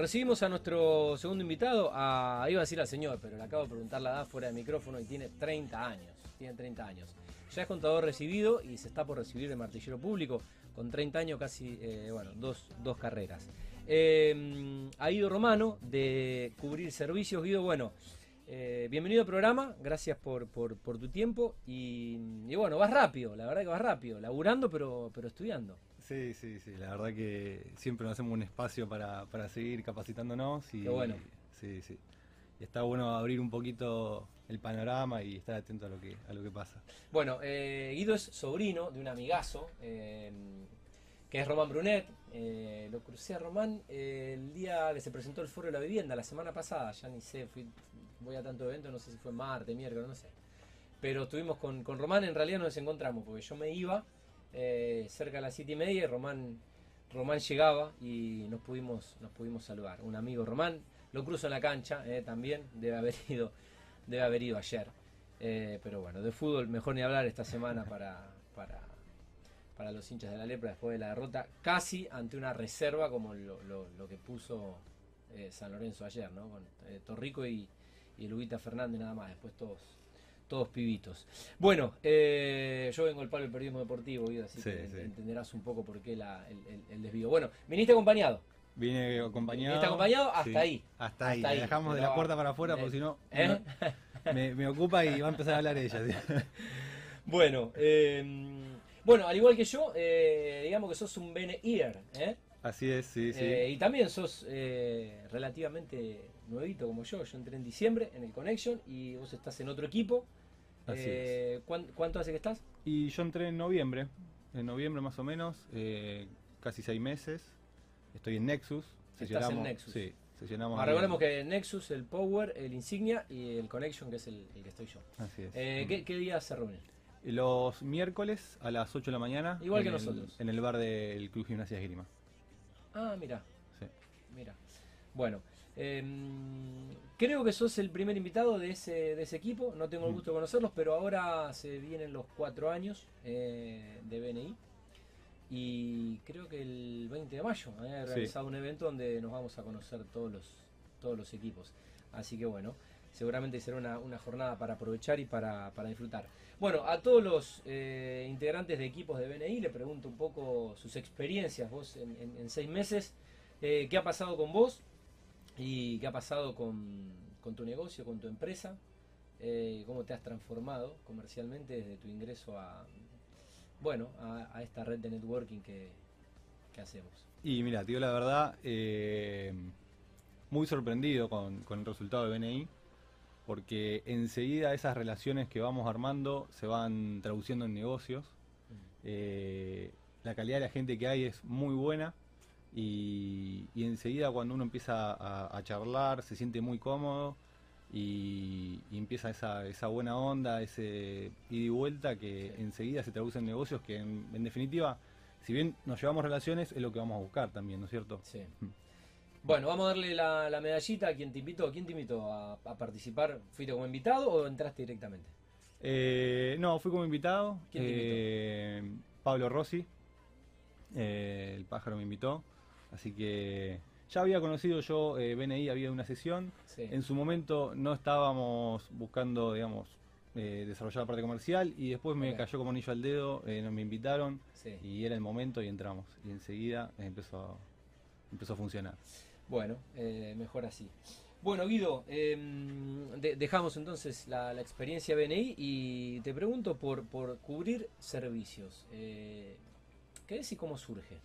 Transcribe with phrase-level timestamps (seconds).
[0.00, 3.68] recibimos a nuestro segundo invitado, a, iba a decir al señor, pero le acabo de
[3.68, 6.10] preguntar la edad fuera de micrófono y tiene 30 años.
[6.38, 7.08] Tiene 30 años.
[7.54, 10.42] Ya es contador recibido y se está por recibir de martillero público,
[10.74, 13.48] con 30 años casi, eh, bueno, dos, dos carreras.
[13.86, 17.42] Eh, a Guido Romano, de Cubrir Servicios.
[17.42, 17.92] Guido, bueno,
[18.46, 22.16] eh, bienvenido al programa, gracias por, por, por tu tiempo y,
[22.48, 25.76] y, bueno, vas rápido, la verdad que vas rápido, laburando pero, pero estudiando.
[26.10, 30.64] Sí, sí, sí, la verdad que siempre nos hacemos un espacio para, para seguir capacitándonos
[30.74, 31.14] y Qué bueno.
[31.60, 31.96] sí, sí.
[32.58, 36.32] Y está bueno abrir un poquito el panorama y estar atento a lo que, a
[36.32, 36.82] lo que pasa.
[37.12, 40.32] Bueno, eh, Guido es sobrino de un amigazo, eh,
[41.30, 42.08] que es Román Brunet.
[42.32, 45.78] Eh, lo crucé a Román eh, el día que se presentó el Foro de la
[45.78, 47.68] Vivienda, la semana pasada, ya ni sé, fui,
[48.18, 50.26] voy a tanto evento, no sé si fue martes, miércoles, no sé.
[51.00, 54.04] Pero estuvimos con, con Román, en realidad nos encontramos, porque yo me iba
[54.52, 56.58] eh, cerca de las siete y media Román,
[57.12, 60.00] Román llegaba y nos pudimos, nos pudimos saludar.
[60.02, 60.80] Un amigo Román,
[61.12, 63.52] lo cruzo en la cancha eh, también, debe haber ido,
[64.06, 64.88] debe haber ido ayer.
[65.38, 68.78] Eh, pero bueno, de fútbol mejor ni hablar esta semana para, para,
[69.76, 73.34] para los hinchas de la lepra después de la derrota, casi ante una reserva como
[73.34, 74.78] lo, lo, lo que puso
[75.50, 76.50] San Lorenzo ayer, ¿no?
[76.50, 76.64] Con
[77.06, 77.66] Torrico y,
[78.18, 79.99] y Lubita Fernández nada más, después todos,
[80.50, 81.26] todos pibitos.
[81.60, 84.96] Bueno, eh, yo vengo del palo del periodismo deportivo, así Sí, que sí.
[84.98, 87.28] entenderás un poco por qué la- el, el- el desvío.
[87.30, 88.40] Bueno, viniste acompañado.
[88.74, 89.68] Vine acompañado.
[89.74, 90.30] ¿Viniste acompañado?
[90.34, 90.82] Hasta ahí.
[90.98, 91.38] Hasta ahí.
[91.38, 91.60] Hasta ahí.
[91.60, 93.58] dejamos de la puerta para afuera porque si no, ¿Eh?
[94.34, 96.00] me, me ocupa y va a empezar a hablar ella.
[97.26, 98.24] Bueno, eh,
[99.04, 102.34] bueno, al igual que yo, eh, digamos que sos un bene ear, ¿eh?
[102.62, 103.38] Así es, sí, sí.
[103.42, 107.22] Eh, y también sos eh, relativamente nuevito como yo.
[107.24, 110.26] Yo entré en diciembre en el Connection y vos estás en otro equipo.
[110.86, 112.62] Así Eh, ¿cuán- ¿Cuánto hace que estás?
[112.84, 114.08] Y yo entré en noviembre,
[114.54, 116.26] en noviembre más o menos, eh,
[116.60, 117.42] casi seis meses.
[118.14, 118.84] Estoy en Nexus.
[119.20, 119.92] Estás en Nexus.
[119.92, 120.78] Sí, sesionamos.
[120.78, 120.88] Ah, ahí.
[120.88, 124.68] recordemos que Nexus, el Power, el Insignia y el Connection, que es el, el que
[124.70, 125.00] estoy yo.
[125.18, 125.50] Así es.
[125.54, 125.88] Eh, Mm.
[125.88, 126.80] ¿qué, qué días se reúnen?
[127.22, 129.58] Los miércoles a las 8 de la mañana.
[129.62, 130.34] Igual que el- nosotros.
[130.40, 132.06] En el bar del Club Gimnasia de Esgrima.
[132.94, 133.42] Ah, mira,
[133.78, 133.86] Sí.
[134.34, 134.54] mira.
[135.14, 135.42] Bueno,
[135.76, 136.02] eh,
[137.16, 139.74] creo que sos el primer invitado de ese, de ese equipo.
[139.76, 140.14] No tengo el Mm.
[140.14, 144.56] gusto de conocerlos, pero ahora se vienen los cuatro años eh, de BNI.
[145.50, 148.12] Y creo que el 20 de mayo han Sí.
[148.14, 150.54] realizado un evento donde nos vamos a conocer todos los,
[151.00, 151.72] todos los equipos.
[152.12, 152.74] Así que bueno,
[153.12, 156.24] seguramente será una, una jornada para aprovechar y para, para disfrutar.
[156.60, 160.94] Bueno, a todos los eh, integrantes de equipos de BNI le pregunto un poco sus
[160.94, 163.12] experiencias, vos en, en- en seis meses,
[163.62, 164.82] eh, qué ha pasado con vos
[165.60, 167.12] y qué ha pasado con,
[167.42, 168.78] con tu negocio, con tu empresa,
[169.38, 172.86] eh, cómo te has transformado comercialmente desde tu ingreso a,
[173.80, 175.90] bueno, a, a esta red de networking que,
[176.72, 177.26] que hacemos.
[177.44, 179.52] Y mira, digo la verdad, eh,
[180.50, 182.66] muy sorprendido con, con el resultado de BNI,
[183.46, 188.24] porque enseguida esas relaciones que vamos armando se van traduciendo en negocios.
[189.04, 189.92] Eh,
[190.24, 192.14] la calidad de la gente que hay es muy buena
[192.74, 197.36] y, y enseguida cuando uno empieza a, a charlar se siente muy cómodo
[197.92, 202.62] y, y empieza esa, esa buena onda, ese ida y vuelta que Sí.
[202.62, 204.98] enseguida se traduce en negocios que en, en definitiva,
[205.44, 208.20] si bien nos llevamos relaciones, es lo que vamos a buscar también, ¿no es cierto?
[208.22, 208.40] Sí.
[208.60, 208.66] Mm.
[209.42, 211.72] Bueno, vamos a darle la, la medallita a quien te invitó.
[211.72, 213.40] ¿Quién te invitó a, a participar?
[213.52, 215.26] ¿Fuiste como invitado o entraste directamente?
[215.82, 217.58] Eh, no, fui como invitado.
[217.72, 218.92] ¿Quién te eh,
[219.22, 219.86] Pablo Rossi,
[220.94, 222.42] eh, el pájaro me invitó.
[222.92, 223.78] Así que
[224.10, 226.52] ya había conocido yo eh, BNI, había una sesión.
[226.66, 226.82] Sí.
[226.90, 229.86] En su momento no estábamos buscando, digamos,
[230.34, 233.82] eh, desarrollar la parte comercial y después me cayó como anillo al dedo, eh, me
[233.82, 234.76] invitaron Sí.
[234.82, 236.04] y era el momento y entramos.
[236.24, 237.56] Y enseguida empezó, a-
[238.32, 238.94] empezó a funcionar.
[239.48, 240.88] Bueno, eh, mejor así.
[241.42, 247.88] Bueno, Guido, de- dejamos entonces la, la experiencia BNI y te pregunto por, por cubrir
[247.98, 248.86] servicios.
[248.90, 249.56] ¿Qué
[250.38, 251.16] es y cómo surge?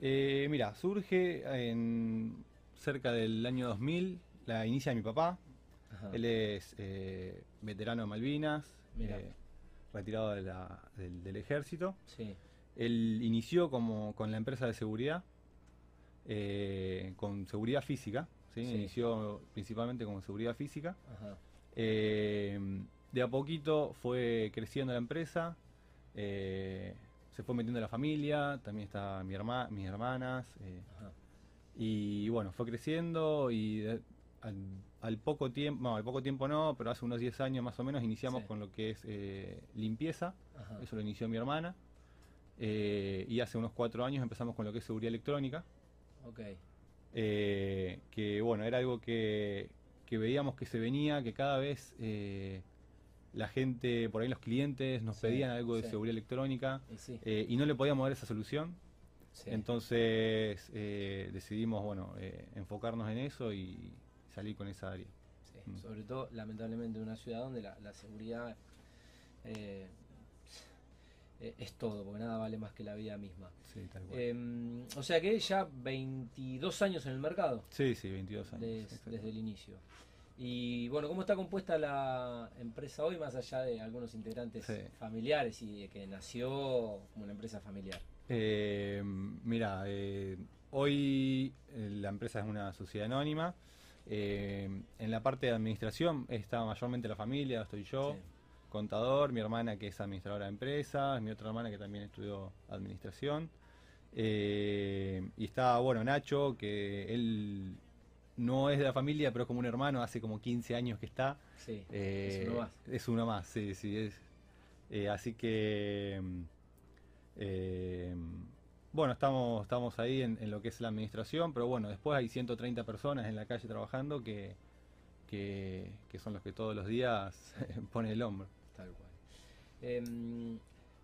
[0.00, 2.44] Eh, mira, surge en
[2.76, 5.38] cerca del año 2000, la inicia mi papá.
[5.90, 6.10] Ajá.
[6.12, 8.66] Él es eh, veterano de Malvinas,
[8.98, 9.32] eh,
[9.92, 11.94] retirado de la- del, del ejército.
[12.06, 12.34] Sí,
[12.76, 15.22] Él inició como con la empresa de seguridad,
[17.16, 18.26] con seguridad física.
[18.54, 18.64] ¿sí?
[18.64, 18.74] Sí.
[18.74, 20.96] Inició principalmente con seguridad física.
[21.14, 21.36] ajá.
[21.76, 25.56] De a poquito fue creciendo la empresa,
[27.34, 30.80] se fue metiendo la familia, también está mi herma, mis hermanas, eh,
[31.76, 34.00] y bueno, fue creciendo y de-
[34.42, 34.54] al,
[35.00, 37.84] al poco tiempo, no, al poco tiempo no, pero hace unos 10 años más o
[37.84, 38.48] menos iniciamos Sí.
[38.48, 40.80] con lo que es eh, limpieza, ajá.
[40.82, 41.74] eso lo inició mi hermana,
[42.58, 45.64] eh, y hace unos 4 años empezamos con lo que es seguridad electrónica.
[46.26, 46.40] Ok.
[47.16, 49.68] eh, que bueno, era algo que,
[50.06, 52.62] que veíamos que se venía, que cada vez eh,
[53.34, 55.90] la gente, por ahí los clientes nos Sí, pedían algo de sí.
[55.90, 58.74] seguridad electrónica Y sí, eh, y no le podíamos dar esa solución.
[59.46, 63.90] Entonces eh, decidimos bueno, eh, enfocarnos en eso y
[64.34, 65.06] salir con esa área.
[65.66, 65.78] Mm.
[65.78, 68.56] Sobre todo, lamentablemente, en una ciudad donde la, la seguridad
[69.44, 69.88] eh,
[71.40, 73.50] eh, es todo, porque nada vale más que la vida misma.
[73.72, 74.20] Sí, tal cual.
[74.20, 78.60] Eh, o sea que ya 22 años en el mercado, sí, sí, 22 años.
[78.60, 79.74] des- desde el inicio.
[80.36, 84.74] Y bueno, ¿cómo está compuesta la empresa hoy, más allá de algunos integrantes Sí.
[84.98, 86.48] familiares y de que nació
[87.12, 88.00] como una empresa familiar?
[88.28, 90.36] Eh, mira, eh,
[90.72, 93.54] hoy eh, la empresa es una sociedad anónima.
[94.06, 98.20] Eh, en la parte de administración está mayormente la familia, estoy yo, Sí.
[98.70, 103.48] contador, mi hermana que es administradora de empresas, mi otra hermana que también estudió administración.
[104.12, 107.76] Y está, bueno, Nacho, que él
[108.36, 111.06] no es de la familia, pero es como un hermano, hace como 15 años que
[111.06, 111.36] está.
[111.56, 112.70] Sí, Eh, es uno más.
[112.88, 113.96] Es uno más, sí, sí.
[113.96, 114.14] Es,
[114.90, 116.42] eh, así que, mm,
[117.36, 118.14] eh,
[118.92, 122.28] bueno, estamos, estamos ahí en, en lo que es la administración, pero bueno, después hay
[122.28, 124.54] 130 personas en la calle trabajando que,
[125.28, 127.54] que, que son los que todos los días
[127.92, 128.46] ponen el hombro.
[128.76, 129.08] Tal cual.
[129.82, 130.58] Em,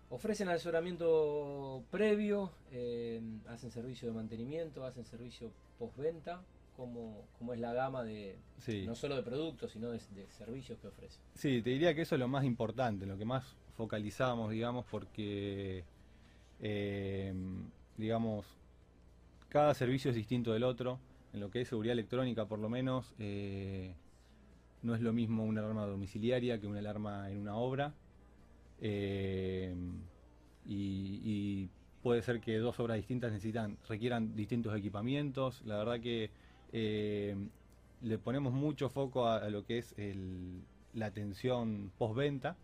[0.09, 6.41] ofrecen asesoramiento previo, em, hacen servicio de mantenimiento, hacen servicio postventa.
[6.75, 8.85] ¿Cómo, cómo es la gama de Sí.
[8.87, 11.21] no solo de productos, sino de, de servicios que ofrecen?
[11.35, 15.83] Sí, te diría que eso es lo más importante, lo que más focalizamos, digamos, porque,
[16.59, 17.33] eh,
[17.97, 18.45] digamos,
[19.49, 20.99] cada servicio es distinto del otro.
[21.33, 23.93] En lo que es seguridad electrónica, por lo menos, eh,
[24.81, 27.93] no es lo mismo una alarma domiciliaria que una alarma en una obra.
[28.81, 29.73] Eh,
[30.65, 31.69] y, y
[32.03, 35.61] puede ser que dos obras distintas necesitan, requieran distintos equipamientos.
[35.65, 36.31] La verdad que
[36.73, 37.35] eh,
[38.01, 40.61] le ponemos mucho foco a, a lo que es el-
[40.93, 42.55] la atención postventa.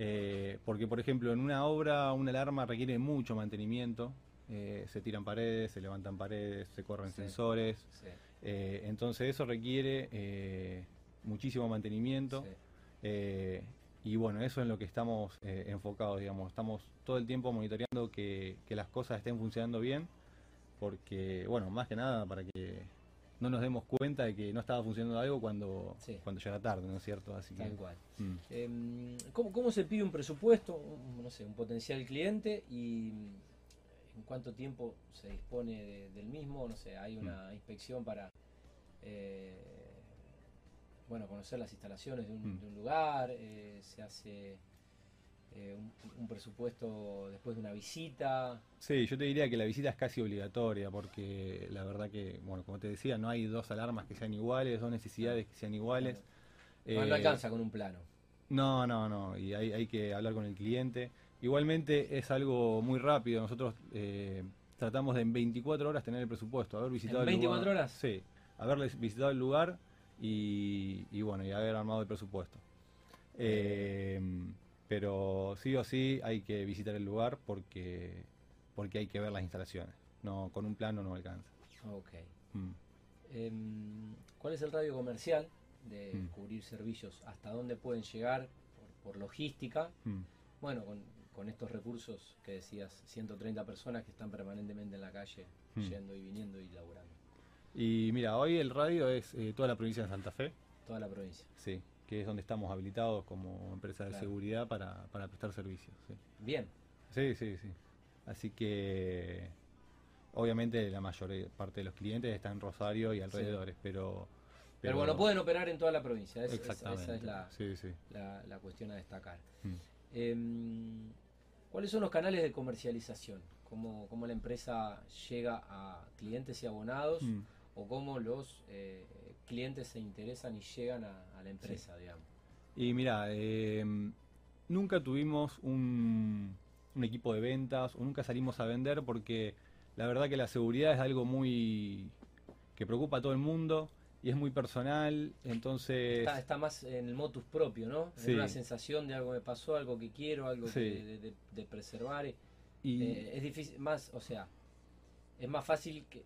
[0.00, 4.12] eh, porque, por ejemplo, en una obra una alarma requiere mucho mantenimiento.
[4.50, 7.16] eh, se tiran paredes, se levantan paredes, se corren Sí.
[7.22, 7.84] sensores.
[8.00, 8.06] Sí,
[8.42, 10.84] eh, entonces eso requiere
[11.24, 12.44] muchísimo mantenimiento.
[13.02, 13.60] sí.
[14.04, 16.48] Y bueno, eso es en lo que estamos enfocados, digamos.
[16.48, 20.08] Estamos todo el tiempo monitoreando que, que las cosas estén funcionando bien,
[20.80, 22.84] porque, bueno, más que nada para que
[23.40, 26.18] no nos demos cuenta de que no estaba funcionando algo cuando, Sí.
[26.24, 27.34] cuando era tarde, ¿no es cierto?
[27.36, 27.96] Así que, Tal cual.
[28.18, 28.34] mm.
[28.50, 33.10] Em, ¿cómo, cómo se pide un presupuesto, un, no sé, un potencial cliente y
[34.16, 36.66] en cuánto tiempo se dispone de- del mismo?
[36.68, 38.30] No sé, hay una inspección para,
[39.02, 39.54] eh,
[41.08, 42.60] bueno, conocer las instalaciones de un, Mm.
[42.60, 44.58] de un lugar, eh, se hace
[45.54, 48.60] eh, un, un presupuesto después de una visita.
[48.78, 52.62] Sí, yo te diría que la visita es casi obligatoria, porque la verdad que, bueno,
[52.64, 56.16] como te decía, no hay dos alarmas que sean iguales, dos necesidades que sean iguales.
[56.86, 57.98] No, no Eh, alcanza con un plano.
[58.50, 61.12] No, no, no, y hay, hay que hablar con el cliente.
[61.42, 64.42] Igualmente es algo muy rápido, nosotros eh,
[64.78, 67.76] tratamos de en 24 horas tener el presupuesto, haber visitado ¿En el 24 lugar.
[67.76, 67.92] horas?
[67.92, 68.22] Sí,
[68.58, 69.78] haber visitado el lugar
[70.18, 72.58] y, y bueno, y haber armado el presupuesto.
[73.38, 74.20] Eh,
[74.88, 78.24] pero sí o sí hay que visitar el lugar porque,
[78.74, 79.94] porque hay que ver las instalaciones.
[80.22, 81.48] No, con un plano no alcanza.
[81.90, 82.08] Ok.
[82.54, 82.70] Mm.
[83.32, 85.46] Em, ¿Cuál es el radio comercial
[85.88, 86.26] de Mm.
[86.28, 87.22] cubrir servicios?
[87.26, 88.48] ¿Hasta dónde pueden llegar
[89.02, 89.90] por, por logística?
[90.04, 90.20] Mm.
[90.60, 91.00] Bueno, con,
[91.34, 95.44] con estos recursos que decías, 130 personas que están permanentemente en la calle,
[95.76, 97.12] yendo y viniendo y laburando.
[97.74, 100.52] Y mira, hoy el radio es eh, toda la provincia de Santa Fe.
[100.86, 101.46] Toda la provincia.
[101.58, 104.24] Sí, que es donde estamos habilitados como empresa de Claro.
[104.24, 105.94] seguridad para, para prestar servicios.
[106.06, 106.14] Sí.
[106.40, 106.66] Bien,
[107.10, 107.68] sí, sí, sí.
[108.24, 109.46] Así que
[110.32, 114.26] obviamente la mayor parte de los clientes están en Rosario y alrededores, pero,
[114.80, 116.42] pero, bueno, pueden operar en toda la provincia.
[116.44, 117.02] es- es- Exactamente.
[117.04, 117.92] esa es la, Sí, sí.
[118.10, 119.38] la- la cuestión a destacar.
[119.62, 119.74] Mm.
[120.14, 121.12] Em,
[121.70, 123.42] ¿Cuáles son los canales de comercialización?
[123.68, 127.22] ¿Cómo, cómo la empresa llega a clientes y abonados?
[127.22, 127.40] Mm.
[127.76, 129.04] ¿O cómo los eh,
[129.48, 132.22] clientes se interesan y llegan a, a la empresa, digamos?
[132.76, 133.84] Y mira, eh,
[134.68, 136.54] nunca tuvimos un,
[136.94, 139.54] un equipo de ventas o nunca salimos a vender porque
[139.96, 142.04] la verdad que la seguridad es algo muy
[142.76, 143.88] que preocupa a todo el mundo
[144.22, 148.12] y es muy personal, entonces Está, está más en el motus propio, ¿no?
[148.16, 148.30] Sí.
[148.32, 150.74] En una sensación de algo me pasó, algo que quiero, algo Sí.
[150.74, 152.26] que de, de- de preservar.
[152.26, 152.34] eh,
[152.84, 154.46] y eh, es difícil, más, o sea,
[155.40, 156.22] es más fácil que,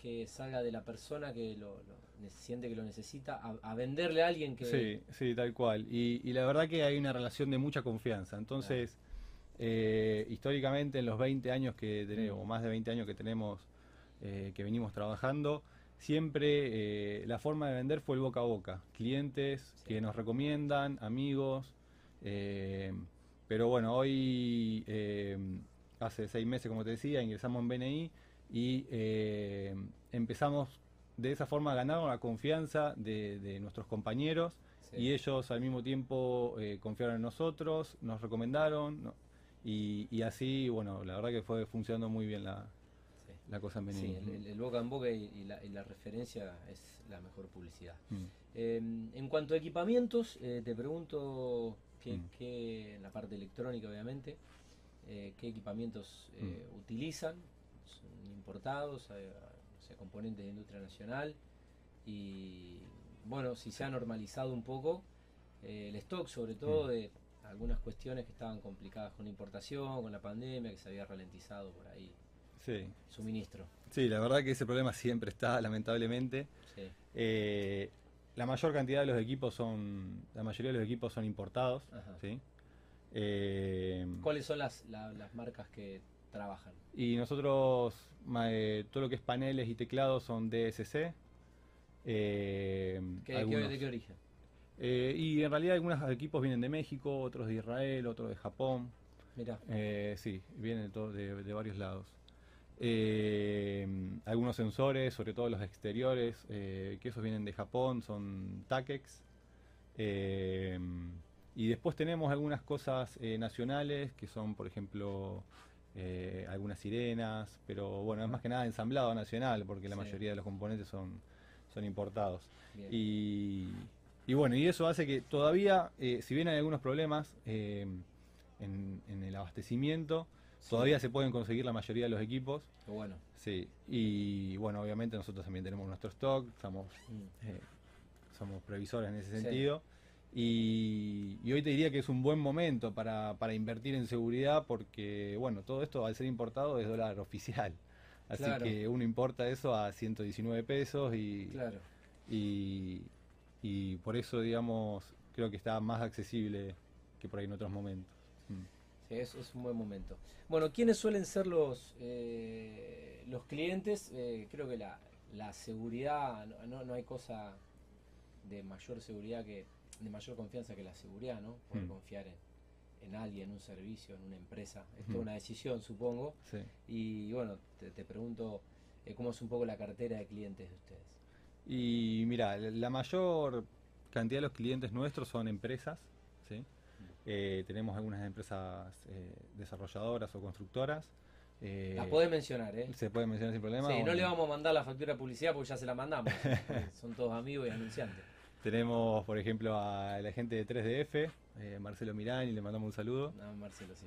[0.00, 1.76] que salga de la persona que lo,
[2.28, 4.64] siente que lo necesita a, a venderle a alguien que...
[4.66, 5.86] Sí, sí, tal cual.
[5.90, 8.36] Y, y la verdad que hay una relación de mucha confianza.
[8.36, 8.98] Entonces,
[9.58, 12.40] eh, históricamente en los 20 años que tenemos, Mm.
[12.42, 13.60] o más de 20 años que tenemos,
[14.22, 15.62] eh, que venimos trabajando,
[15.98, 18.82] siempre eh, la forma de vender fue el boca a boca.
[18.92, 19.84] Clientes Sí.
[19.94, 21.74] que nos recomiendan, amigos.
[23.48, 24.84] pero bueno, hoy,
[25.98, 28.10] hace seis meses, como te decía, ingresamos en BNI
[28.52, 28.86] y
[30.12, 30.80] empezamos
[31.20, 34.54] de esa forma a ganar la confianza de, de nuestros compañeros
[34.90, 34.96] Sí.
[34.96, 39.14] y ellos al mismo tiempo eh, confiaron en nosotros, nos recomendaron ¿no?
[39.64, 42.66] y, y así, bueno, la verdad que fue funcionando muy bien la,
[43.26, 43.32] Sí.
[43.50, 44.00] la cosa en BNI.
[44.00, 47.20] Sí, el, el- el boca en boca y, y la, y la referencia es la
[47.20, 47.94] mejor publicidad.
[48.08, 48.24] Mm.
[48.56, 48.76] Eh,
[49.14, 52.28] en cuanto a equipamientos, eh, te pregunto qué, Mm.
[52.38, 54.36] qué- en la parte electrónica, obviamente,
[55.08, 56.80] eh, qué equipamientos Mm.
[56.80, 57.36] utilizan,
[57.84, 59.08] son importados,
[59.90, 61.34] sea, componentes de industria nacional
[62.06, 62.78] y
[63.24, 65.02] bueno, si se ha normalizado un poco
[65.62, 66.90] eh, el stock, sobre todo Mm.
[66.90, 67.10] de
[67.44, 71.70] algunas cuestiones que estaban complicadas con la importación, con la pandemia, que se había ralentizado
[71.72, 72.10] por ahí
[72.60, 72.86] Sí.
[73.10, 73.66] suministro.
[73.90, 76.46] sí, la verdad que ese problema siempre está, lamentablemente.
[76.74, 76.90] Sí.
[77.14, 77.90] Eh,
[78.36, 81.82] la mayor cantidad de los equipos son, la mayoría de los equipos son importados.
[82.20, 82.38] ¿sí?
[83.12, 86.72] Eh, ¿Cuáles son las, la- las marcas que trabajan?
[86.94, 87.94] y nosotros,
[88.48, 91.14] eh, todo lo que es paneles y teclados son DSC.
[92.04, 94.16] eh, ¿Qué- qué- algunos- ¿De qué origen?
[94.78, 98.90] eh, y en realidad algunos equipos vienen de México, otros de Israel, otros de Japón.
[99.36, 99.58] Mira,
[100.16, 102.06] sí, vienen de, de, varios lados.
[104.24, 109.22] Algunos sensores, sobre todo los exteriores, que esos vienen de Japón, son Takex.
[109.96, 115.44] Y después tenemos algunas cosas nacionales, que son, por ejemplo,
[115.96, 120.02] eh, algunas sirenas, pero bueno, es más que nada ensamblado nacional, porque la Sí.
[120.02, 121.10] mayoría de los componentes son,
[121.74, 122.42] son importados.
[122.90, 123.68] Y,
[124.26, 127.86] y bueno, y eso hace que todavía, eh, si bien hay algunos problemas eh,
[128.60, 130.26] en, en el abastecimiento,
[130.60, 130.70] Sí.
[130.70, 132.62] todavía se pueden conseguir la mayoría de los equipos.
[132.86, 133.16] Bueno.
[133.36, 137.48] Sí, y bueno, obviamente nosotros también tenemos nuestro stock, estamos, Mm.
[137.48, 137.60] eh,
[138.38, 139.48] somos previsores en ese Sí.
[140.32, 144.64] Y, y hoy te diría que es un buen momento para, para invertir en seguridad
[144.66, 147.72] porque, bueno, todo esto al ser importado es dólar oficial.
[148.28, 148.64] Así Claro.
[148.64, 151.80] que uno importa eso a 119 pesos y, Claro.
[152.28, 153.02] y,
[153.62, 156.76] y por eso, digamos, creo que está más accesible
[157.18, 158.14] que por ahí en otros momentos.
[158.48, 158.64] Mm.
[159.08, 160.16] Sí, es, es un buen momento.
[160.48, 164.10] Bueno, ¿quiénes suelen ser los, eh, los clientes?
[164.14, 165.00] Eh, creo que la,
[165.32, 167.58] la seguridad, no, no hay cosa
[168.44, 169.66] de mayor seguridad que,
[170.00, 171.56] de mayor confianza que la seguridad, ¿no?
[171.68, 171.88] Poder Mm.
[171.88, 172.34] confiar en,
[173.02, 174.84] en alguien, en un servicio, en una empresa.
[174.98, 175.12] Es Mm.
[175.12, 176.34] toda una decisión, supongo.
[176.50, 176.58] Sí.
[176.88, 178.60] Y bueno, te, te pregunto
[179.06, 181.02] eh, cómo es un poco la cartera de clientes de ustedes.
[181.66, 183.64] Y mira, la- mayor
[184.10, 185.98] cantidad de los clientes nuestros son empresas,
[186.48, 186.64] ¿sí?
[187.26, 191.06] Eh, tenemos algunas empresas eh, desarrolladoras o constructoras.
[191.62, 192.90] eh, Las podés mencionar, ¿eh?
[192.94, 193.88] Se puede mencionar sin problema.
[193.88, 196.32] Sí, no le vamos a mandar la factura de publicidad porque ya se la mandamos.
[196.94, 198.24] Son todos amigos y anunciantes.
[198.62, 203.32] Tenemos, por ejemplo, a la gente de 3DF, eh, Marcelo Mirani, le mandamos un saludo.
[203.38, 204.06] No, Marcelo, sí.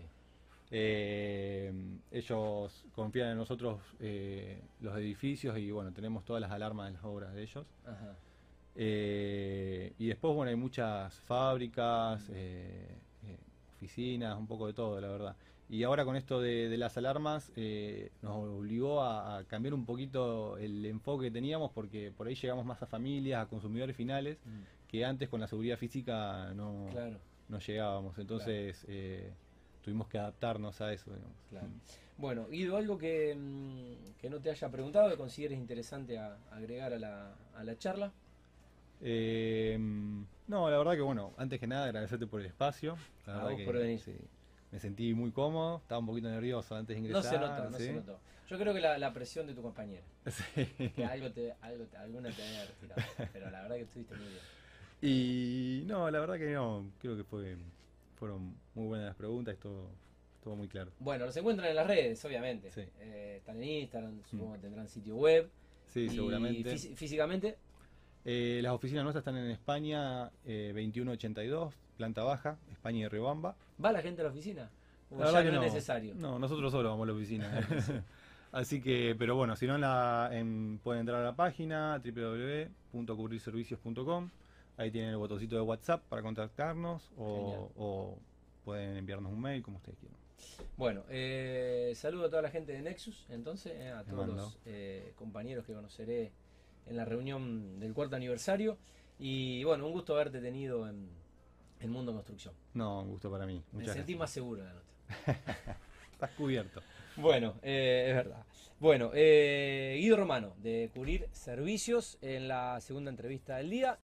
[0.76, 1.72] Eh,
[2.12, 7.04] ellos confían en nosotros eh, los edificios y bueno, tenemos todas las alarmas de las
[7.04, 7.66] obras de ellos.
[7.86, 8.16] Ajá.
[8.76, 12.28] Eh, y después, bueno, hay muchas fábricas,
[13.76, 15.36] oficinas, un poco de todo, la verdad.
[15.74, 19.88] Y ahora con esto de, de las alarmas eh, nos obligó a, a cambiar un
[19.88, 24.38] poquito el enfoque que teníamos porque por ahí llegamos más a familias, a consumidores finales,
[24.46, 27.18] Mm, que antes con la seguridad física no, Claro,
[27.50, 28.20] no llegábamos.
[28.20, 29.32] Entonces eh,
[29.84, 31.10] tuvimos que adaptarnos a eso.
[31.10, 31.34] digamos.
[31.50, 31.68] claro.
[32.20, 36.94] Bueno, Guido, algo que, mm, que no te haya preguntado, que consideres interesante a- agregar
[36.94, 38.12] a la, a la charla.
[39.02, 39.76] Eh,
[40.48, 42.96] no, la verdad que bueno, antes que nada agradecerte por el espacio.
[43.26, 44.00] La A vos que por venir.
[44.00, 44.14] sí,
[44.74, 47.32] me sentí muy cómodo, estaba un poquito nervioso antes de No ingresar.
[47.32, 47.86] se notó, no ¿sí?
[47.86, 48.20] se notó.
[48.50, 50.66] Yo creo que la, la presión de tu compañera, Sí.
[50.96, 53.02] que algo te, algo te- alguna te había retirado,
[53.32, 54.40] pero la verdad que estuviste muy bien.
[55.06, 57.56] Y no, la verdad que no, creo que fue,
[58.16, 59.90] fueron muy buenas las preguntas, todo,
[60.44, 60.92] todo muy claro.
[61.00, 62.72] Bueno, los encuentran en las redes, obviamente.
[62.72, 62.82] Sí.
[63.00, 65.50] Eh, están en Instagram, supongo que tendrán sitio web.
[65.90, 66.74] Sí, Y seguramente.
[66.74, 67.58] fisi- físicamente,
[68.26, 73.56] Eh, las oficinas nuestras están en España, eh, 2182, planta baja, España y Riobamba.
[73.84, 74.70] ¿va la gente a la oficina?
[75.12, 75.64] ¿O La ya no no.
[75.64, 76.16] es necesario?
[76.16, 78.04] No, nosotros solo vamos a la oficina.
[78.52, 82.00] Así que, pero bueno, si no, la, en- pueden entrar a la página
[82.94, 84.30] www.cubrirservicios.com.
[84.78, 88.18] Ahí tienen el botoncito de WhatsApp para contactarnos o, o
[88.66, 90.18] pueden enviarnos un mail como ustedes quieran.
[90.78, 95.14] Bueno, eh, saludo a toda la gente de Nexus, entonces, eh, a todos los eh,
[95.16, 96.32] compañeros que conoceré
[96.88, 98.78] en la reunión del cuarto aniversario.
[99.20, 101.08] Y bueno, un gusto haberte tenido en,
[101.84, 102.54] el mundo en construcción.
[102.74, 103.62] No, un gusto para mí.
[103.74, 104.88] Me sentí más seguro en la nota.
[106.14, 106.82] Estás cubierto.
[107.18, 108.46] Bueno, eh, es verdad.
[108.80, 114.00] Bueno, eh, Guido Romano, de Cubrir Servicios, en la segunda entrevista del día.